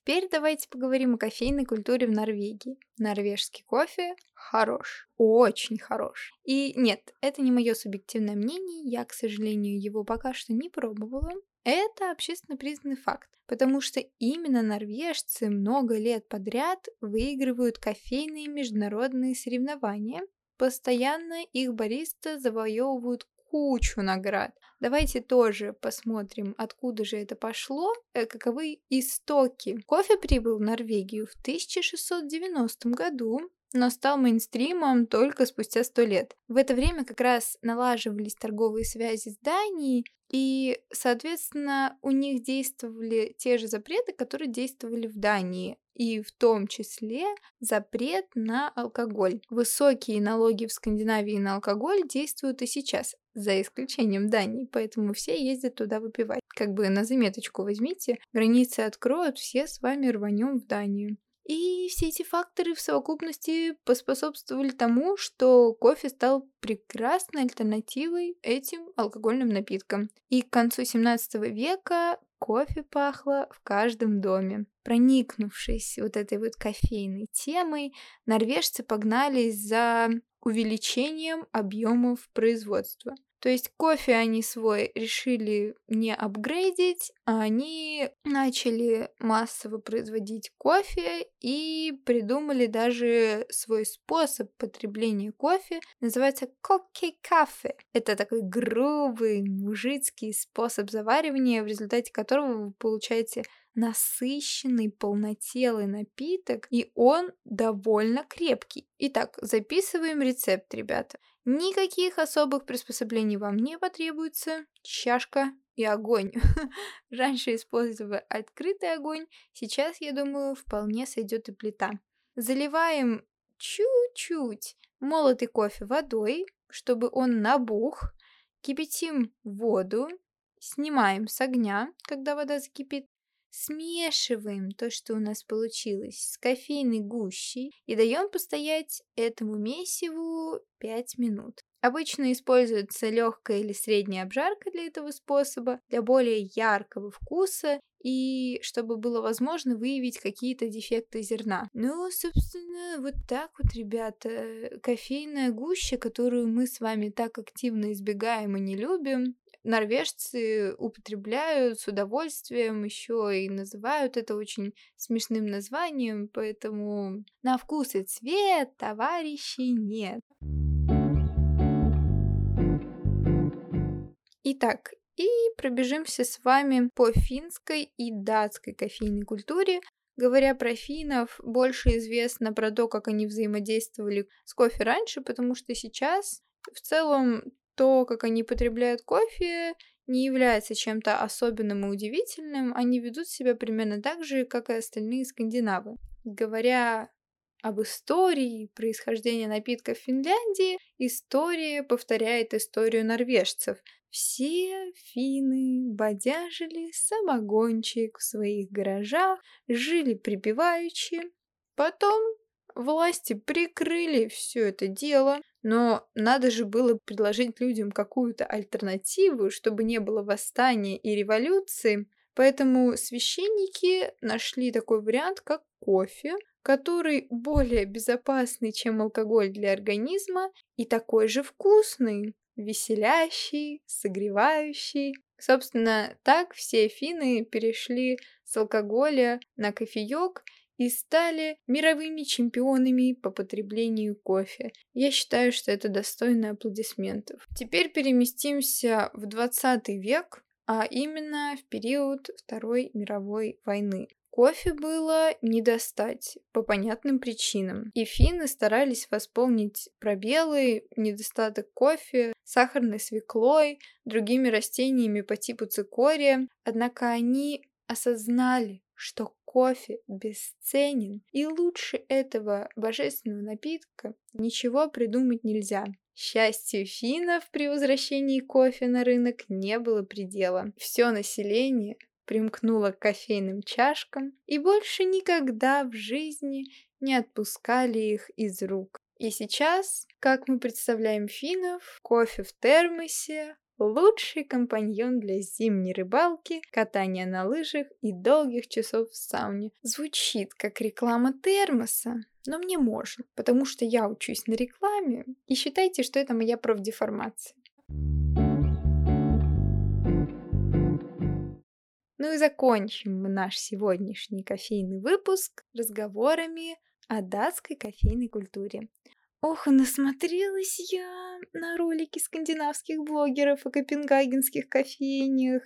Теперь 0.07 0.29
давайте 0.31 0.69
поговорим 0.69 1.17
о 1.17 1.19
кофейной 1.19 1.65
культуре 1.65 2.07
в 2.07 2.13
Норвегии. 2.13 2.79
Норвежский 2.97 3.65
кофе 3.67 4.15
хорош, 4.35 5.09
очень 5.17 5.79
хорош. 5.79 6.33
И 6.45 6.75
нет, 6.77 7.13
это 7.21 7.43
не 7.43 7.51
мое 7.51 7.75
субъективное 7.75 8.37
мнение, 8.37 8.89
я, 8.89 9.05
к 9.05 9.13
сожалению, 9.13 9.83
его 9.83 10.05
пока 10.05 10.33
что 10.33 10.53
не 10.53 10.69
пробовала. 10.69 11.33
Это 11.65 12.13
общественно 12.13 12.57
признанный 12.57 12.95
факт, 12.95 13.29
потому 13.49 13.81
что 13.81 13.99
именно 14.21 14.63
норвежцы 14.63 15.51
много 15.51 15.99
лет 15.99 16.29
подряд 16.29 16.87
выигрывают 17.01 17.79
кофейные 17.79 18.47
международные 18.47 19.35
соревнования. 19.35 20.23
Постоянно 20.57 21.43
их 21.53 21.75
баристы 21.75 22.39
завоевывают 22.39 23.27
кучу 23.57 24.03
наград. 24.03 24.53
Давайте 24.81 25.23
тоже 25.23 25.73
посмотрим, 25.73 26.55
откуда 26.59 27.05
же 27.07 27.17
это 27.17 27.37
пошло, 27.37 27.91
э, 28.13 28.27
каковы 28.27 28.81
истоки. 28.91 29.81
Кофе 29.87 30.19
прибыл 30.19 30.59
в 30.59 30.61
Норвегию 30.61 31.27
в 31.27 31.35
1690 31.41 32.91
году, 32.91 33.41
но 33.73 33.89
стал 33.89 34.19
мейнстримом 34.19 35.07
только 35.07 35.47
спустя 35.47 35.85
сто 35.85 36.03
лет. 36.03 36.37
В 36.49 36.57
это 36.57 36.75
время 36.75 37.07
как 37.07 37.21
раз 37.21 37.57
налаживались 37.63 38.35
торговые 38.35 38.85
связи 38.85 39.31
с 39.31 39.39
Данией, 39.39 40.05
и, 40.29 40.79
соответственно, 40.93 41.97
у 42.03 42.11
них 42.11 42.43
действовали 42.43 43.35
те 43.39 43.57
же 43.57 43.69
запреты, 43.69 44.13
которые 44.13 44.51
действовали 44.51 45.07
в 45.07 45.17
Дании 45.17 45.79
и 45.95 46.21
в 46.21 46.31
том 46.33 46.67
числе 46.67 47.25
запрет 47.61 48.27
на 48.35 48.69
алкоголь. 48.69 49.41
Высокие 49.49 50.21
налоги 50.21 50.67
в 50.67 50.73
Скандинавии 50.73 51.39
на 51.39 51.55
алкоголь 51.55 52.07
действуют 52.07 52.61
и 52.61 52.67
сейчас, 52.67 53.15
за 53.37 53.61
исключением 53.61 54.29
Дании, 54.29 54.69
поэтому 54.73 55.13
все 55.13 55.41
ездят 55.41 55.77
туда 55.77 56.01
выпивать. 56.01 56.41
Как 56.49 56.73
бы 56.73 56.89
на 56.89 57.05
заметочку 57.05 57.63
возьмите, 57.63 58.19
границы 58.33 58.81
откроют, 58.81 59.39
все 59.39 59.69
с 59.69 59.81
вами 59.81 60.09
рванем 60.09 60.59
в 60.59 60.67
Данию. 60.67 61.19
И 61.45 61.87
все 61.91 62.09
эти 62.09 62.25
факторы 62.25 62.75
в 62.75 62.81
совокупности 62.81 63.75
поспособствовали 63.85 64.71
тому, 64.71 65.17
что 65.17 65.75
кофе 65.75 66.09
стал 66.09 66.49
прекрасной 66.59 67.43
альтернативой 67.43 68.37
этим 68.43 68.89
алкогольным 68.97 69.49
напиткам. 69.49 70.11
И 70.29 70.43
к 70.43 70.51
концу 70.51 70.85
17 70.85 71.35
века 71.53 72.19
кофе 72.39 72.83
пахло 72.83 73.49
в 73.53 73.61
каждом 73.63 74.21
доме. 74.21 74.67
Проникнувшись 74.83 75.99
вот 76.03 76.17
этой 76.17 76.39
вот 76.39 76.57
кофейной 76.57 77.29
темой, 77.31 77.93
норвежцы 78.25 78.83
погнались 78.83 79.61
за 79.61 80.09
увеличением 80.43 81.47
объемов 81.53 82.29
производства. 82.33 83.15
То 83.41 83.49
есть 83.49 83.71
кофе 83.77 84.15
они 84.15 84.43
свой 84.43 84.91
решили 84.95 85.75
не 85.89 86.15
апгрейдить, 86.15 87.13
а 87.25 87.43
они 87.43 88.09
начали 88.25 89.11
массово 89.19 89.79
производить 89.79 90.51
кофе 90.59 91.27
и 91.41 91.93
придумали 92.05 92.67
даже 92.67 93.47
свой 93.51 93.85
способ 93.85 94.51
потребления 94.57 95.33
кофе. 95.33 95.81
Называется 96.01 96.49
коки-кафе. 96.63 97.77
Это 97.93 98.17
такой 98.17 98.41
грубый 98.43 99.43
мужицкий 99.43 100.33
способ 100.33 100.91
заваривания, 100.91 101.63
в 101.63 101.67
результате 101.67 102.13
которого 102.13 102.67
вы 102.67 102.73
получаете 102.73 103.45
насыщенный, 103.77 104.91
полнотелый 104.91 105.87
напиток, 105.87 106.67
и 106.71 106.91
он 106.95 107.31
довольно 107.45 108.25
крепкий. 108.25 108.89
Итак, 108.99 109.39
записываем 109.41 110.21
рецепт, 110.23 110.75
ребята. 110.75 111.19
Никаких 111.45 112.19
особых 112.19 112.65
приспособлений 112.67 113.37
вам 113.37 113.57
не 113.57 113.79
потребуется. 113.79 114.67
Чашка 114.83 115.53
и 115.77 115.85
огонь. 115.85 116.33
Раньше 117.11 117.55
использовали 117.55 118.25
открытый 118.29 118.95
огонь, 118.95 119.27
сейчас, 119.53 120.01
я 120.01 120.13
думаю, 120.13 120.55
вполне 120.55 121.07
сойдет 121.07 121.49
и 121.49 121.53
плита. 121.53 121.93
Заливаем 122.35 123.25
чуть-чуть 123.59 124.77
молотый 125.01 125.49
кофе 125.49 125.85
водой, 125.85 126.47
чтобы 126.69 127.09
он 127.13 127.43
набух. 127.43 128.13
Кипятим 128.63 129.33
воду, 129.45 130.09
снимаем 130.59 131.29
с 131.29 131.41
огня, 131.41 131.93
когда 132.03 132.35
вода 132.35 132.59
закипит, 132.59 133.07
смешиваем 133.51 134.71
то, 134.71 134.91
что 134.91 135.15
у 135.15 135.19
нас 135.19 135.43
получилось, 135.43 136.33
с 136.33 136.39
кофейной 136.39 137.01
гущей 137.01 137.73
и 137.87 137.97
даем 137.97 138.31
постоять 138.31 139.03
этому 139.17 139.57
месиву 139.57 140.61
5 140.79 141.19
минут. 141.19 141.61
Обычно 141.81 142.33
используется 142.33 143.09
легкая 143.09 143.61
или 143.61 143.73
средняя 143.73 144.25
обжарка 144.25 144.71
для 144.71 144.87
этого 144.87 145.11
способа, 145.11 145.81
для 145.89 146.03
более 146.03 146.51
яркого 146.55 147.11
вкуса 147.11 147.81
и 148.03 148.61
чтобы 148.63 148.97
было 148.97 149.21
возможно 149.21 149.77
выявить 149.77 150.19
какие-то 150.19 150.69
дефекты 150.69 151.23
зерна. 151.23 151.69
Ну, 151.73 152.09
собственно, 152.11 153.01
вот 153.01 153.15
так 153.29 153.51
вот, 153.59 153.73
ребята. 153.75 154.79
Кофейная 154.83 155.51
гуща, 155.51 155.97
которую 155.97 156.49
мы 156.49 156.67
с 156.67 156.81
вами 156.81 157.09
так 157.09 157.39
активно 157.39 157.93
избегаем 157.93 158.57
и 158.57 158.61
не 158.61 158.77
любим, 158.77 159.37
норвежцы 159.67 160.75
употребляют 160.79 161.81
с 161.81 161.89
удовольствием 161.89 162.85
еще 162.85 163.45
и 163.45 163.51
называют 163.51 164.17
это 164.17 164.37
очень 164.37 164.73
смешным 164.97 165.47
названием, 165.47 166.29
поэтому 166.29 167.25
на 167.43 167.59
вкус 167.59 167.95
и 167.95 168.03
цвет 168.03 168.77
товарищей 168.77 169.73
нет. 169.73 170.21
Итак, 174.45 174.93
и 175.17 175.29
пробежимся 175.57 176.25
с 176.25 176.39
вами 176.45 176.89
по 176.95 177.11
финской 177.11 177.91
и 177.97 178.13
датской 178.13 178.75
кофейной 178.75 179.25
культуре. 179.25 179.81
Говоря 180.17 180.55
про 180.55 180.75
финнов, 180.75 181.41
больше 181.43 181.97
известно 181.99 182.53
про 182.53 182.71
то, 182.71 182.89
как 182.89 183.09
они 183.09 183.27
взаимодействовали 183.27 184.29
с 184.45 184.55
кофе 184.55 184.85
раньше, 184.85 185.21
потому 185.21 185.55
что 185.55 185.75
сейчас 185.75 186.43
в 186.73 186.81
целом 186.81 187.43
то, 187.77 188.05
как 188.07 188.25
они 188.25 188.43
потребляют 188.43 189.03
кофе, 189.03 189.75
не 190.07 190.25
является 190.25 190.75
чем-то 190.75 191.19
особенным 191.21 191.87
и 191.87 191.91
удивительным. 191.91 192.73
Они 192.75 193.01
ведут 193.01 193.29
себя 193.29 193.55
примерно 193.55 194.01
так 194.01 194.25
же, 194.25 194.45
как 194.45 194.71
и 194.71 194.75
остальные 194.75 195.25
скандинавы. 195.25 195.97
Говоря 196.25 197.11
об 197.63 197.81
истории 197.81 198.71
происхождения 198.75 199.49
напитков 199.49 199.99
в 199.99 200.03
Финляндии, 200.03 200.79
история 200.99 201.83
повторяет 201.83 202.55
историю 202.55 203.05
норвежцев. 203.05 203.79
Все 204.11 204.93
финны 204.95 205.93
бодяжили 205.93 206.91
самогончик 206.93 208.19
в 208.19 208.23
своих 208.23 208.71
гаражах, 208.71 209.41
жили 209.69 210.15
припеваючи. 210.15 211.23
Потом 211.75 212.19
власти 212.75 213.35
прикрыли 213.35 214.29
все 214.29 214.69
это 214.69 214.87
дело, 214.87 215.41
но 215.67 216.07
надо 216.15 216.53
же 216.53 216.65
было 216.65 216.95
предложить 216.95 217.59
людям 217.59 217.91
какую-то 217.91 218.47
альтернативу, 218.47 219.51
чтобы 219.51 219.83
не 219.83 219.99
было 219.99 220.23
восстания 220.23 220.97
и 220.97 221.17
революции. 221.17 222.07
Поэтому 222.35 222.97
священники 222.97 224.13
нашли 224.21 224.71
такой 224.71 225.03
вариант, 225.03 225.41
как 225.41 225.65
кофе, 225.81 226.37
который 226.63 227.27
более 227.31 227.85
безопасный, 227.85 228.71
чем 228.71 229.03
алкоголь 229.03 229.51
для 229.51 229.73
организма, 229.73 230.53
и 230.77 230.85
такой 230.85 231.27
же 231.27 231.43
вкусный, 231.43 232.37
веселящий, 232.55 233.83
согревающий. 233.87 235.17
Собственно, 235.37 236.17
так 236.23 236.55
все 236.55 236.87
финны 236.87 237.45
перешли 237.45 238.21
с 238.45 238.57
алкоголя 238.57 239.41
на 239.57 239.73
кофеек 239.73 240.45
и 240.77 240.89
стали 240.89 241.59
мировыми 241.67 242.23
чемпионами 242.23 243.13
по 243.13 243.31
потреблению 243.31 244.17
кофе. 244.17 244.73
Я 244.95 245.11
считаю, 245.11 245.53
что 245.53 245.73
это 245.73 245.89
достойно 245.89 246.51
аплодисментов. 246.51 247.47
Теперь 247.57 247.91
переместимся 247.91 249.11
в 249.15 249.27
20 249.27 249.89
век, 249.89 250.45
а 250.67 250.85
именно 250.85 251.57
в 251.57 251.65
период 251.69 252.29
Второй 252.37 252.91
мировой 252.93 253.61
войны. 253.65 254.09
Кофе 254.37 254.75
было 254.75 255.31
не 255.41 255.63
достать 255.63 256.37
по 256.53 256.63
понятным 256.63 257.21
причинам, 257.21 257.91
и 257.95 258.05
финны 258.05 258.49
старались 258.49 259.09
восполнить 259.11 259.89
пробелы, 259.99 260.87
недостаток 260.95 261.73
кофе, 261.73 262.35
сахарной 262.45 263.01
свеклой, 263.01 263.79
другими 264.05 264.49
растениями 264.49 265.23
по 265.23 265.37
типу 265.37 265.65
цикория, 265.65 266.49
однако 266.65 267.09
они 267.09 267.65
осознали, 267.87 268.83
что 268.97 269.37
кофе 269.45 270.01
бесценен, 270.09 271.23
и 271.31 271.47
лучше 271.47 272.05
этого 272.09 272.69
божественного 272.75 273.43
напитка 273.43 274.15
ничего 274.33 274.89
придумать 274.89 275.45
нельзя. 275.45 275.85
Счастью 276.15 276.87
финнов 276.87 277.49
при 277.51 277.69
возвращении 277.69 278.41
кофе 278.41 278.89
на 278.89 279.05
рынок 279.05 279.45
не 279.49 279.79
было 279.79 280.03
предела. 280.03 280.73
Все 280.79 281.11
население 281.11 281.99
примкнула 282.25 282.91
к 282.91 282.99
кофейным 282.99 283.63
чашкам 283.63 284.33
и 284.47 284.59
больше 284.59 285.05
никогда 285.05 285.85
в 285.85 285.93
жизни 285.93 286.65
не 287.01 287.15
отпускали 287.15 287.99
их 287.99 288.31
из 288.31 288.63
рук. 288.63 288.99
И 289.19 289.31
сейчас, 289.31 290.07
как 290.19 290.49
мы 290.49 290.59
представляем 290.59 291.29
финнов, 291.29 292.01
кофе 292.03 292.43
в 292.43 292.53
термосе 292.53 293.57
лучший 293.79 294.45
компаньон 294.45 295.21
для 295.21 295.41
зимней 295.41 295.93
рыбалки, 295.93 296.61
катания 296.71 297.27
на 297.27 297.45
лыжах 297.45 297.87
и 298.01 298.13
долгих 298.13 298.69
часов 298.69 299.11
в 299.11 299.17
сауне. 299.17 299.71
Звучит 299.83 300.55
как 300.55 300.81
реклама 300.81 301.33
термоса, 301.33 302.25
но 302.47 302.59
мне 302.59 302.79
можно, 302.79 303.25
потому 303.35 303.65
что 303.65 303.85
я 303.85 304.09
учусь 304.09 304.47
на 304.47 304.55
рекламе, 304.55 305.25
и 305.47 305.55
считайте, 305.55 306.03
что 306.03 306.19
это 306.19 306.35
моя 306.35 306.57
профдеформация. 306.57 307.57
Ну 312.19 312.33
и 312.33 312.39
закончим 312.39 313.23
мы 313.23 313.29
наш 313.29 313.59
сегодняшний 313.59 314.43
кофейный 314.43 315.01
выпуск 315.01 315.65
разговорами 315.75 316.77
о 317.09 317.21
датской 317.21 317.77
кофейной 317.77 318.29
культуре. 318.29 318.89
Ох, 319.41 319.67
насмотрелась 319.67 320.93
я 320.93 321.39
на 321.53 321.77
ролики 321.77 322.19
скандинавских 322.19 322.99
блогеров 323.05 323.67
о 323.67 323.71
копенгагенских 323.71 324.69
кофейнях, 324.69 325.63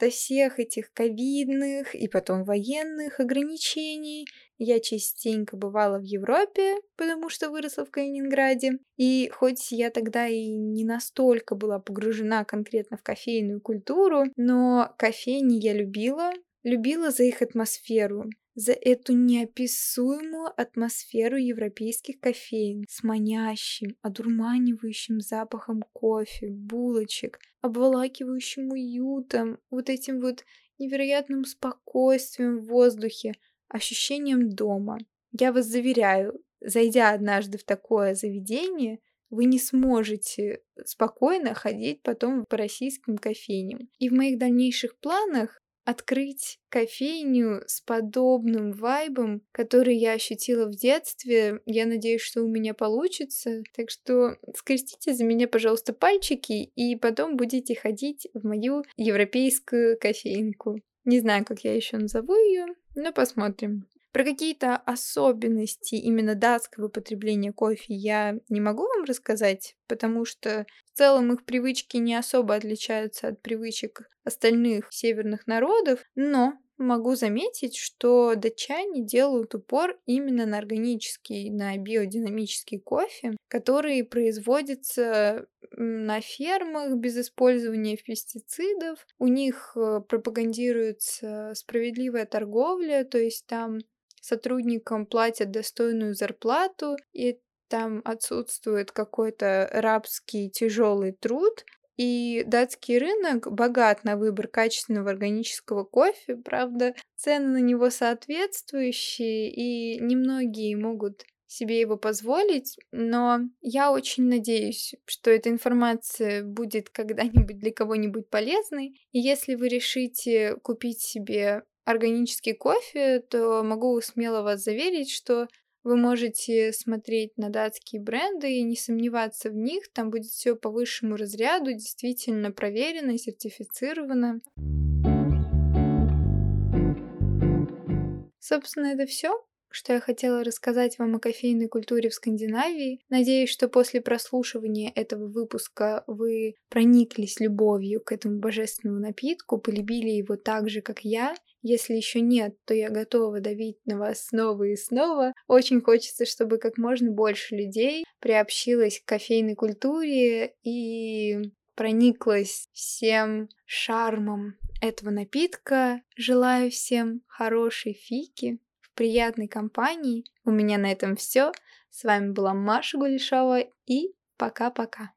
до 0.00 0.10
всех 0.10 0.58
этих 0.58 0.92
ковидных 0.92 1.94
и 1.94 2.08
потом 2.08 2.44
военных 2.44 3.20
ограничений. 3.20 4.26
Я 4.58 4.80
частенько 4.80 5.56
бывала 5.56 5.98
в 5.98 6.02
Европе, 6.02 6.76
потому 6.96 7.28
что 7.28 7.50
выросла 7.50 7.84
в 7.84 7.90
Калининграде. 7.90 8.78
И 8.96 9.30
хоть 9.32 9.70
я 9.72 9.90
тогда 9.90 10.26
и 10.26 10.46
не 10.46 10.84
настолько 10.84 11.54
была 11.54 11.78
погружена 11.78 12.44
конкретно 12.44 12.96
в 12.96 13.02
кофейную 13.02 13.60
культуру, 13.60 14.24
но 14.36 14.94
кофейни 14.98 15.56
я 15.56 15.72
любила, 15.72 16.32
любила 16.62 17.10
за 17.10 17.24
их 17.24 17.42
атмосферу 17.42 18.24
за 18.54 18.72
эту 18.72 19.14
неописуемую 19.14 20.48
атмосферу 20.56 21.36
европейских 21.36 22.20
кофеин 22.20 22.84
с 22.88 23.02
манящим, 23.02 23.96
одурманивающим 24.02 25.20
запахом 25.20 25.82
кофе, 25.92 26.50
булочек, 26.50 27.40
обволакивающим 27.62 28.70
уютом, 28.70 29.58
вот 29.70 29.90
этим 29.90 30.20
вот 30.20 30.44
невероятным 30.78 31.44
спокойствием 31.44 32.58
в 32.58 32.66
воздухе, 32.66 33.34
ощущением 33.68 34.50
дома. 34.50 34.98
Я 35.32 35.52
вас 35.52 35.66
заверяю, 35.66 36.40
зайдя 36.60 37.10
однажды 37.10 37.58
в 37.58 37.64
такое 37.64 38.14
заведение, 38.14 39.00
вы 39.30 39.46
не 39.46 39.58
сможете 39.58 40.62
спокойно 40.84 41.54
ходить 41.54 42.02
потом 42.02 42.44
по 42.48 42.56
российским 42.56 43.18
кофейням. 43.18 43.88
И 43.98 44.08
в 44.08 44.12
моих 44.12 44.38
дальнейших 44.38 44.96
планах 44.98 45.60
открыть 45.84 46.58
кофейню 46.68 47.62
с 47.66 47.80
подобным 47.80 48.72
вайбом, 48.72 49.42
который 49.52 49.96
я 49.96 50.12
ощутила 50.12 50.66
в 50.66 50.74
детстве. 50.76 51.60
Я 51.66 51.86
надеюсь, 51.86 52.22
что 52.22 52.42
у 52.42 52.48
меня 52.48 52.74
получится. 52.74 53.62
Так 53.76 53.90
что 53.90 54.36
скрестите 54.56 55.14
за 55.14 55.24
меня, 55.24 55.46
пожалуйста, 55.48 55.92
пальчики, 55.92 56.70
и 56.74 56.96
потом 56.96 57.36
будете 57.36 57.74
ходить 57.74 58.28
в 58.34 58.46
мою 58.46 58.84
европейскую 58.96 59.98
кофейнку. 59.98 60.80
Не 61.04 61.20
знаю, 61.20 61.44
как 61.44 61.60
я 61.60 61.74
еще 61.74 61.98
назову 61.98 62.34
ее, 62.34 62.66
но 62.94 63.12
посмотрим. 63.12 63.86
Про 64.14 64.22
какие-то 64.22 64.76
особенности 64.76 65.96
именно 65.96 66.36
датского 66.36 66.86
потребления 66.86 67.52
кофе 67.52 67.94
я 67.94 68.38
не 68.48 68.60
могу 68.60 68.84
вам 68.84 69.02
рассказать, 69.02 69.74
потому 69.88 70.24
что 70.24 70.66
в 70.84 70.96
целом 70.96 71.32
их 71.32 71.44
привычки 71.44 71.96
не 71.96 72.14
особо 72.14 72.54
отличаются 72.54 73.26
от 73.26 73.42
привычек 73.42 74.08
остальных 74.22 74.86
северных 74.92 75.48
народов, 75.48 76.04
но 76.14 76.52
могу 76.78 77.16
заметить, 77.16 77.76
что 77.76 78.36
датчане 78.36 79.04
делают 79.04 79.56
упор 79.56 79.98
именно 80.06 80.46
на 80.46 80.58
органический, 80.58 81.50
на 81.50 81.76
биодинамический 81.76 82.78
кофе, 82.78 83.36
который 83.48 84.04
производится 84.04 85.48
на 85.72 86.20
фермах 86.20 86.94
без 86.98 87.16
использования 87.18 87.96
пестицидов. 87.96 89.04
У 89.18 89.26
них 89.26 89.72
э, 89.76 90.00
пропагандируется 90.08 91.50
справедливая 91.56 92.26
торговля, 92.26 93.04
то 93.04 93.18
есть 93.18 93.46
там 93.46 93.78
сотрудникам 94.24 95.06
платят 95.06 95.50
достойную 95.50 96.14
зарплату, 96.14 96.96
и 97.12 97.38
там 97.68 98.00
отсутствует 98.04 98.90
какой-то 98.90 99.68
рабский 99.72 100.48
тяжелый 100.48 101.12
труд. 101.12 101.64
И 101.96 102.42
датский 102.46 102.98
рынок 102.98 103.52
богат 103.52 104.02
на 104.02 104.16
выбор 104.16 104.48
качественного 104.48 105.10
органического 105.10 105.84
кофе, 105.84 106.36
правда, 106.36 106.94
цены 107.14 107.46
на 107.48 107.60
него 107.60 107.88
соответствующие, 107.88 109.52
и 109.52 110.00
немногие 110.00 110.76
могут 110.76 111.24
себе 111.46 111.78
его 111.78 111.96
позволить, 111.96 112.76
но 112.90 113.38
я 113.60 113.92
очень 113.92 114.24
надеюсь, 114.24 114.94
что 115.04 115.30
эта 115.30 115.50
информация 115.50 116.42
будет 116.42 116.90
когда-нибудь 116.90 117.58
для 117.58 117.72
кого-нибудь 117.72 118.28
полезной. 118.28 119.00
И 119.12 119.20
если 119.20 119.54
вы 119.54 119.68
решите 119.68 120.56
купить 120.62 121.00
себе 121.00 121.62
органический 121.84 122.54
кофе, 122.54 123.20
то 123.20 123.62
могу 123.62 124.00
смело 124.00 124.42
вас 124.42 124.62
заверить, 124.62 125.10
что 125.10 125.48
вы 125.82 125.96
можете 125.96 126.72
смотреть 126.72 127.36
на 127.36 127.50
датские 127.50 128.00
бренды 128.00 128.50
и 128.54 128.62
не 128.62 128.74
сомневаться 128.74 129.50
в 129.50 129.54
них. 129.54 129.92
Там 129.92 130.10
будет 130.10 130.30
все 130.30 130.56
по 130.56 130.70
высшему 130.70 131.16
разряду, 131.16 131.72
действительно 131.72 132.50
проверено, 132.52 133.18
сертифицировано. 133.18 134.40
Собственно, 138.40 138.86
это 138.86 139.06
все 139.06 139.44
что 139.74 139.92
я 139.92 140.00
хотела 140.00 140.44
рассказать 140.44 140.98
вам 141.00 141.16
о 141.16 141.18
кофейной 141.18 141.66
культуре 141.66 142.08
в 142.08 142.14
Скандинавии. 142.14 143.00
Надеюсь, 143.08 143.50
что 143.50 143.68
после 143.68 144.00
прослушивания 144.00 144.92
этого 144.94 145.26
выпуска 145.26 146.04
вы 146.06 146.54
прониклись 146.68 147.40
любовью 147.40 148.00
к 148.00 148.12
этому 148.12 148.38
божественному 148.38 149.00
напитку, 149.00 149.58
полюбили 149.58 150.10
его 150.10 150.36
так 150.36 150.70
же, 150.70 150.80
как 150.80 151.00
я. 151.00 151.34
Если 151.60 151.94
еще 151.94 152.20
нет, 152.20 152.56
то 152.66 152.72
я 152.72 152.88
готова 152.88 153.40
давить 153.40 153.78
на 153.84 153.98
вас 153.98 154.26
снова 154.26 154.62
и 154.62 154.76
снова. 154.76 155.32
Очень 155.48 155.80
хочется, 155.80 156.24
чтобы 156.24 156.58
как 156.58 156.78
можно 156.78 157.10
больше 157.10 157.56
людей 157.56 158.04
приобщилось 158.20 159.00
к 159.00 159.08
кофейной 159.08 159.56
культуре 159.56 160.54
и 160.62 161.50
прониклась 161.74 162.68
всем 162.72 163.48
шармом 163.66 164.56
этого 164.80 165.10
напитка. 165.10 166.02
Желаю 166.16 166.70
всем 166.70 167.22
хорошей 167.26 167.94
фики, 167.94 168.58
приятной 168.94 169.48
компании. 169.48 170.24
У 170.44 170.50
меня 170.50 170.78
на 170.78 170.90
этом 170.90 171.16
все. 171.16 171.52
С 171.90 172.04
вами 172.04 172.32
была 172.32 172.54
Маша 172.54 172.98
Гулешова 172.98 173.60
и 173.86 174.14
пока-пока. 174.36 175.12